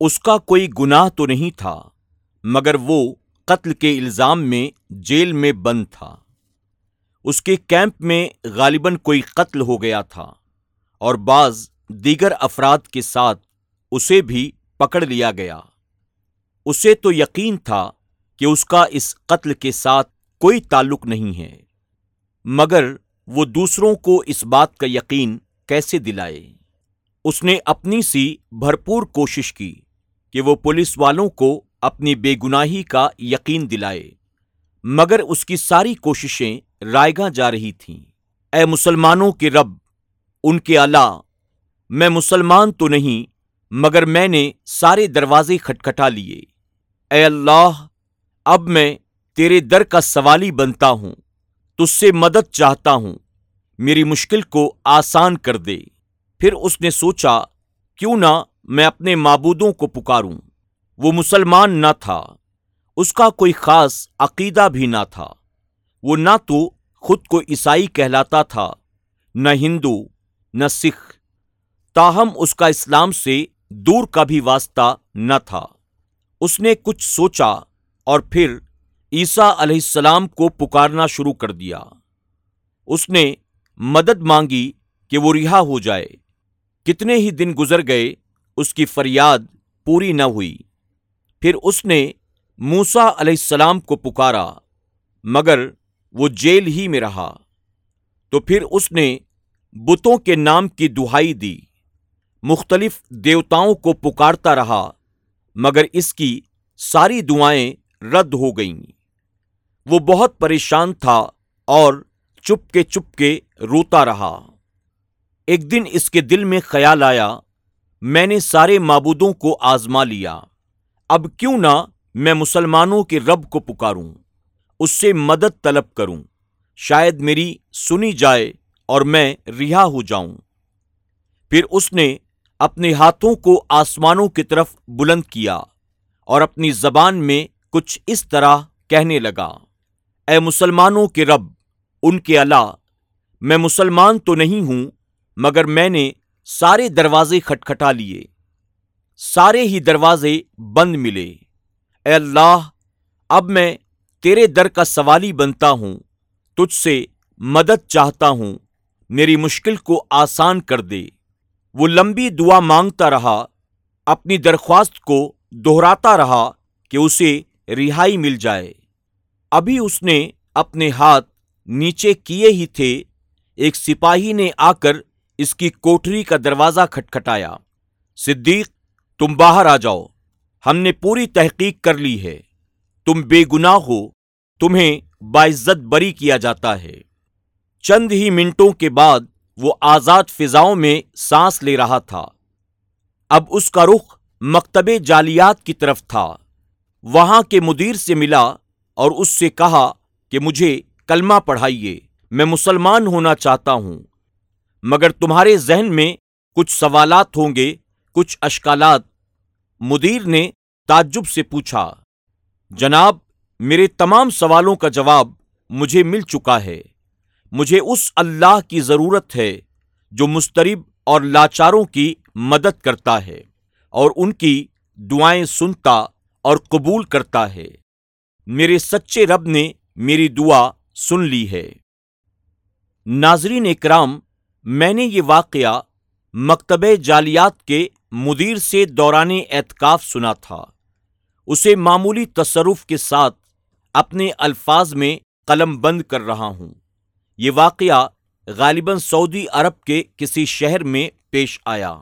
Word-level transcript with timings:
اس 0.00 0.18
کا 0.18 0.36
کوئی 0.38 0.68
گناہ 0.78 1.08
تو 1.08 1.24
نہیں 1.26 1.58
تھا، 1.58 1.80
مگر 2.44 2.74
وہ 2.74 3.14
قتل 3.48 3.72
کے 3.74 3.90
الزام 3.98 4.42
میں 4.42 4.70
جیل 5.00 5.32
میں 5.32 5.50
بند 5.52 5.84
تھا۔ 5.90 6.14
اس 7.24 7.40
کے 7.42 7.56
کیمپ 7.56 8.00
میں 8.00 8.28
غالباً 8.44 8.96
کوئی 8.96 9.20
قتل 9.20 9.60
ہو 9.60 9.80
گیا 9.82 10.00
تھا، 10.02 10.32
اور 11.00 11.14
بعض 11.14 11.68
دیگر 11.90 12.32
افراد 12.40 12.86
کے 12.88 13.02
ساتھ 13.02 13.46
اسے 13.92 14.20
بھی 14.22 14.50
پکڑ 14.80 15.04
لیا 15.06 15.30
گیا۔ 15.32 15.58
اسے 16.66 16.94
تو 16.94 17.12
یقین 17.12 17.56
تھا 17.56 17.90
کہ 18.40 18.44
اس 18.44 18.64
کا 18.64 18.84
اس 18.90 19.14
قتل 19.26 19.54
کے 19.54 19.72
ساتھ 19.72 20.10
کوئی 20.40 20.60
تعلق 20.60 21.06
نہیں 21.06 21.38
ہے، 21.38 21.54
مگر 22.44 22.92
وہ 23.28 23.44
دوسروں 23.44 23.94
کو 23.94 24.22
اس 24.26 24.44
بات 24.46 24.76
کا 24.76 24.86
یقین 24.86 25.38
کیسے 25.68 25.98
دلائے۔ 25.98 26.42
اس 27.24 27.42
نے 27.42 27.58
اپنی 27.66 28.02
سی 28.02 28.36
بھرپور 28.52 29.02
کوشش 29.02 29.52
کی۔ 29.52 29.74
کہ 30.30 30.40
وہ 30.40 30.54
پولیس 30.54 30.98
والوں 30.98 31.28
کو 31.28 31.64
اپنی 31.82 32.14
بے 32.14 32.34
گناہی 32.44 32.82
کا 32.82 33.08
یقین 33.18 33.70
دلائے۔ 33.70 34.10
مگر 34.84 35.20
اس 35.20 35.44
کی 35.44 35.56
ساری 35.56 35.94
کوششیں 35.94 36.84
رائے 36.84 37.12
گاں 37.18 37.30
جا 37.30 37.50
رہی 37.50 37.72
تھیں۔ 37.72 38.00
اے 38.52 38.64
مسلمانوں 38.64 39.32
کے 39.32 39.50
رب، 39.50 39.68
ان 40.44 40.60
کے 40.60 40.78
اللہ 40.78 41.20
میں 41.90 42.08
مسلمان 42.08 42.72
تو 42.72 42.88
نہیں، 42.88 43.30
مگر 43.70 44.04
میں 44.04 44.28
نے 44.28 44.50
سارے 44.66 45.06
دروازے 45.06 45.58
کھٹکھٹا 45.58 46.08
لیے۔ 46.08 46.42
اے 47.10 47.24
اللہ، 47.24 47.86
اب 48.44 48.62
میں 48.62 48.96
تیرے 49.36 49.60
در 49.60 49.82
کا 49.82 50.00
سوالی 50.00 50.50
بنتا 50.50 50.90
ہوں 50.90 51.14
تج 51.78 51.90
سے 51.90 52.12
مدد 52.12 52.50
چاہتا 52.50 52.92
ہوں، 52.94 53.18
میری 53.78 54.04
مشکل 54.04 54.42
کو 54.42 54.74
آسان 54.84 55.38
کر 55.38 55.56
دے۔ 55.56 55.78
پھر 56.38 56.52
اس 56.52 56.80
نے 56.80 56.90
سوچا، 56.90 57.40
کیوں 57.96 58.16
نہ 58.16 58.42
میں 58.70 58.84
اپنے 58.84 59.14
معبودوں 59.14 59.72
کو 59.72 59.86
پکاروں۔ 59.86 60.40
وہ 60.98 61.12
مسلمان 61.12 61.70
نہ 61.70 61.86
تھا۔ 62.00 62.26
اس 62.96 63.12
کا 63.12 63.30
کوئی 63.30 63.52
خاص 63.52 64.08
عقیدہ 64.18 64.68
بھی 64.72 64.86
نہ 64.86 64.96
تھا۔ 65.10 65.26
وہ 66.02 66.16
نہ 66.16 66.36
تو 66.46 66.70
خود 66.96 67.26
کو 67.26 67.40
عیسائی 67.40 67.86
کہلاتا 67.86 68.42
تھا، 68.42 68.72
نہ 69.34 69.48
ہندو، 69.48 70.04
نہ 70.54 70.68
سکھ۔ 70.70 71.14
تاہم 71.94 72.28
اس 72.36 72.54
کا 72.54 72.66
اسلام 72.66 73.12
سے 73.12 73.44
دور 73.68 74.06
کا 74.06 74.24
بھی 74.24 74.40
واسطہ 74.40 74.96
نہ 75.14 75.34
تھا۔ 75.44 75.66
اس 76.40 76.60
نے 76.60 76.74
کچھ 76.82 77.04
سوچا 77.04 77.50
اور 78.04 78.20
پھر 78.20 78.56
عیسیٰ 79.12 79.54
علیہ 79.58 79.76
السلام 79.76 80.28
کو 80.28 80.48
پکارنا 80.48 81.06
شروع 81.06 81.32
کر 81.32 81.52
دیا۔ 81.52 81.80
اس 82.86 83.08
نے 83.08 83.34
مدد 83.76 84.20
مانگی 84.20 84.72
کہ 85.08 85.18
وہ 85.18 85.34
رہا 85.34 85.60
ہو 85.60 85.78
جائے۔ 85.78 86.06
کتنے 86.84 87.14
ہی 87.14 87.30
دن 87.30 87.54
گزر 87.58 87.86
گئے 87.86 88.14
اس 88.60 88.74
کی 88.74 88.84
فریاد 88.84 89.38
پوری 89.84 90.12
نہ 90.12 90.22
ہوئی۔ 90.22 90.56
پھر 91.40 91.54
اس 91.62 91.84
نے 91.84 92.12
موسا 92.58 93.08
علیہ 93.16 93.32
السلام 93.32 93.80
کو 93.80 93.96
پکارا، 93.96 94.54
مگر 95.24 95.68
وہ 96.12 96.28
جیل 96.28 96.66
ہی 96.66 96.88
میں 96.88 97.00
رہا۔ 97.00 97.36
تو 98.28 98.40
پھر 98.40 98.62
اس 98.70 98.92
نے 98.92 99.18
بتوں 99.72 100.18
کے 100.18 100.36
نام 100.36 100.68
کی 100.68 100.88
دہائی 100.88 101.34
دی۔ 101.34 101.60
مختلف 102.42 103.02
دیوتاؤں 103.08 103.74
کو 103.74 103.92
پکارتا 103.92 104.54
رہا، 104.54 104.90
مگر 105.54 105.84
اس 105.92 106.14
کی 106.14 106.40
ساری 106.76 107.20
دعائیں 107.20 107.72
رد 108.04 108.34
ہو 108.34 108.50
گئیں۔ 108.50 108.92
وہ 109.86 109.98
بہت 109.98 110.38
پریشان 110.38 110.94
تھا 110.94 111.26
اور 111.64 112.04
چپ 112.42 112.70
کے 112.70 112.82
چپ 112.82 113.14
کے 113.14 113.40
روتا 113.60 114.04
رہا۔ 114.04 114.46
ایک 115.46 115.70
دن 115.70 115.82
اس 115.90 116.10
کے 116.10 116.20
دل 116.20 116.44
میں 116.44 116.60
خیال 116.64 117.02
آیا 117.02 117.38
میں 118.02 118.26
نے 118.26 118.38
سارے 118.40 118.78
معبودوں 118.78 119.32
کو 119.32 119.56
آزما 119.60 120.04
لیا۔ 120.04 120.40
اب 121.08 121.26
کیوں 121.36 121.58
نہ 121.58 121.84
میں 122.14 122.34
مسلمانوں 122.34 123.02
کے 123.04 123.20
رب 123.20 123.50
کو 123.50 123.60
پکاروں، 123.60 124.14
اس 124.80 124.90
سے 124.90 125.12
مدد 125.12 125.62
طلب 125.62 125.94
کروں۔ 125.94 126.22
شاید 126.76 127.20
میری 127.20 127.54
سنی 127.72 128.12
جائے 128.12 128.52
اور 128.86 129.00
میں 129.02 129.34
رہا 129.46 129.84
ہو 129.84 130.02
جاؤں۔ 130.02 130.36
پھر 131.50 131.64
اس 131.70 131.92
نے 131.92 132.16
اپنے 132.58 132.92
ہاتھوں 132.92 133.34
کو 133.34 133.64
آسمانوں 133.68 134.28
کی 134.28 134.42
طرف 134.42 134.74
بلند 134.88 135.22
کیا 135.24 135.56
اور 136.26 136.40
اپنی 136.40 136.70
زبان 136.70 137.16
میں 137.16 137.46
کچھ 137.70 137.98
اس 138.06 138.28
طرح 138.28 138.58
کہنے 138.88 139.18
لگا، 139.18 139.58
اے 140.28 140.38
مسلمانوں 140.38 141.06
کے 141.08 141.26
رب، 141.26 141.42
ان 142.02 142.18
کے 142.18 142.38
اللہ 142.38 142.72
میں 143.40 143.56
مسلمان 143.56 144.18
تو 144.18 144.34
نہیں 144.34 144.60
ہوں، 144.60 144.90
مگر 145.36 145.64
میں 145.64 145.88
نے 145.88 146.10
سارے 146.44 146.88
دروازے 146.88 147.40
کھٹکھٹا 147.40 147.92
لیے۔ 147.92 148.24
سارے 149.16 149.62
ہی 149.62 149.80
دروازے 149.80 150.40
بند 150.58 150.96
ملے۔ 150.96 151.34
اے 152.04 152.14
اللہ، 152.14 152.58
اب 153.28 153.50
میں 153.50 153.76
تیرے 154.22 154.46
در 154.46 154.68
کا 154.68 154.84
سوالی 154.84 155.32
بنتا 155.32 155.70
ہوں، 155.70 155.98
تجھ 156.56 156.74
سے 156.74 157.04
مدد 157.38 157.86
چاہتا 157.88 158.28
ہوں۔ 158.28 158.58
میری 159.08 159.36
مشکل 159.36 159.76
کو 159.76 160.04
آسان 160.10 160.60
کر 160.60 160.80
دے۔ 160.80 161.06
وہ 161.74 161.88
لمبی 161.88 162.28
دعا 162.28 162.60
مانگتا 162.60 163.10
رہا، 163.10 163.44
اپنی 164.06 164.36
درخواست 164.36 165.00
کو 165.00 165.32
دہراتا 165.50 166.16
رہا 166.16 166.50
کہ 166.88 166.96
اسے 166.96 167.40
رہائی 167.68 168.16
مل 168.16 168.36
جائے۔ 168.36 168.72
ابھی 169.50 169.78
اس 169.78 170.02
نے 170.02 170.30
اپنے 170.54 170.90
ہاتھ 170.90 171.28
نیچے 171.66 172.14
کیے 172.14 172.48
ہی 172.48 172.66
تھے، 172.66 173.02
ایک 173.56 173.76
سپاہی 173.76 174.32
نے 174.32 174.50
آ 174.56 174.72
کر 174.72 174.96
اس 175.42 175.54
کی 175.54 175.68
کوٹری 175.68 176.24
کا 176.24 176.36
دروازہ 176.44 176.80
کھٹکھٹایا۔ 176.90 177.56
صدیق، 178.16 178.68
تم 179.18 179.34
باہر 179.34 179.66
آ 179.66 179.76
جاؤ۔ 179.76 180.06
ہم 180.66 180.76
نے 180.76 180.92
پوری 180.92 181.26
تحقیق 181.26 181.80
کر 181.80 181.98
لی 181.98 182.22
ہے۔ 182.22 182.40
تم 183.06 183.20
بے 183.20 183.44
گناہ 183.52 183.74
ہو۔ 183.74 184.08
تمہیں 184.60 185.24
باعزت 185.24 185.76
بری 185.76 186.12
کیا 186.12 186.36
جاتا 186.36 186.82
ہے۔ 186.82 187.00
چند 187.82 188.12
ہی 188.12 188.30
منٹوں 188.30 188.70
کے 188.70 188.90
بعد 188.90 189.20
وہ 189.56 189.72
آزاد 189.80 190.24
فضاؤں 190.28 190.74
میں 190.74 191.02
سانس 191.16 191.62
لے 191.62 191.76
رہا 191.76 191.98
تھا۔ 191.98 192.26
اب 193.28 193.44
اس 193.48 193.70
کا 193.70 193.86
رخ 193.86 194.18
مکتب 194.40 194.90
جالیات 195.04 195.62
کی 195.62 195.72
طرف 195.72 196.02
تھا۔ 196.02 196.36
وہاں 197.02 197.42
کے 197.42 197.60
مدیر 197.60 197.94
سے 197.94 198.14
ملا 198.14 198.42
اور 198.94 199.10
اس 199.10 199.28
سے 199.28 199.50
کہا 199.50 199.92
کہ 200.28 200.38
مجھے 200.38 200.80
کلمہ 201.06 201.34
پڑھائیے۔ 201.34 202.00
میں 202.30 202.44
مسلمان 202.44 203.06
ہونا 203.06 203.34
چاہتا 203.34 203.72
ہوں۔ 203.72 204.09
مگر 204.82 205.10
تمہارے 205.10 205.56
ذہن 205.56 205.96
میں 205.96 206.16
کچھ 206.56 206.72
سوالات 206.72 207.36
ہوں 207.36 207.56
گے، 207.56 207.74
کچھ 208.12 208.38
اشکالات۔ 208.40 209.02
مدیر 209.80 210.22
نے 210.22 210.50
تعجب 210.88 211.26
سے 211.26 211.42
پوچھا، 211.42 211.94
جناب، 212.70 213.16
میرے 213.60 213.86
تمام 213.86 214.30
سوالوں 214.30 214.76
کا 214.76 214.88
جواب 214.88 215.28
مجھے 215.70 216.02
مل 216.02 216.20
چکا 216.20 216.64
ہے۔ 216.64 216.82
مجھے 217.52 217.78
اس 217.82 218.12
اللہ 218.16 218.60
کی 218.68 218.80
ضرورت 218.80 219.36
ہے 219.36 219.60
جو 220.12 220.26
مسترب 220.26 220.78
اور 221.04 221.20
لاچاروں 221.20 221.84
کی 221.84 222.14
مدد 222.34 222.80
کرتا 222.80 223.26
ہے 223.26 223.42
اور 223.88 224.10
ان 224.16 224.32
کی 224.32 224.66
دعائیں 224.96 225.44
سنتا 225.44 226.04
اور 226.42 226.56
قبول 226.56 227.04
کرتا 227.04 227.54
ہے۔ 227.54 227.68
میرے 228.46 228.78
سچے 228.78 229.26
رب 229.26 229.46
نے 229.46 229.72
میری 229.96 230.28
دعا 230.28 230.70
سن 230.94 231.20
لی 231.20 231.50
ہے۔ 231.50 231.72
ناظرین 233.06 233.66
اکرام 233.66 234.20
میں 234.64 234.92
نے 234.92 235.04
یہ 235.04 235.22
واقعہ 235.22 235.80
مکتب 236.34 236.84
جالیات 237.04 237.62
کے 237.62 237.88
مدیر 238.12 238.56
سے 238.56 238.84
دوران 238.84 239.30
اعتکاف 239.50 240.04
سنا 240.04 240.32
تھا۔ 240.32 240.64
اسے 241.46 241.76
معمولی 241.76 242.26
تصرف 242.26 242.86
کے 242.86 242.96
ساتھ 242.96 243.36
اپنے 243.94 244.30
الفاظ 244.38 244.94
میں 244.94 245.16
قلم 245.46 245.80
بند 245.80 246.02
کر 246.02 246.20
رہا 246.20 246.46
ہوں۔ 246.46 246.74
یہ 247.38 247.50
واقعہ 247.54 248.08
غالباً 248.46 248.98
سعودی 248.98 249.46
عرب 249.52 249.80
کے 249.80 250.02
کسی 250.16 250.44
شہر 250.44 250.84
میں 250.84 251.08
پیش 251.30 251.60
آیا۔ 251.64 251.94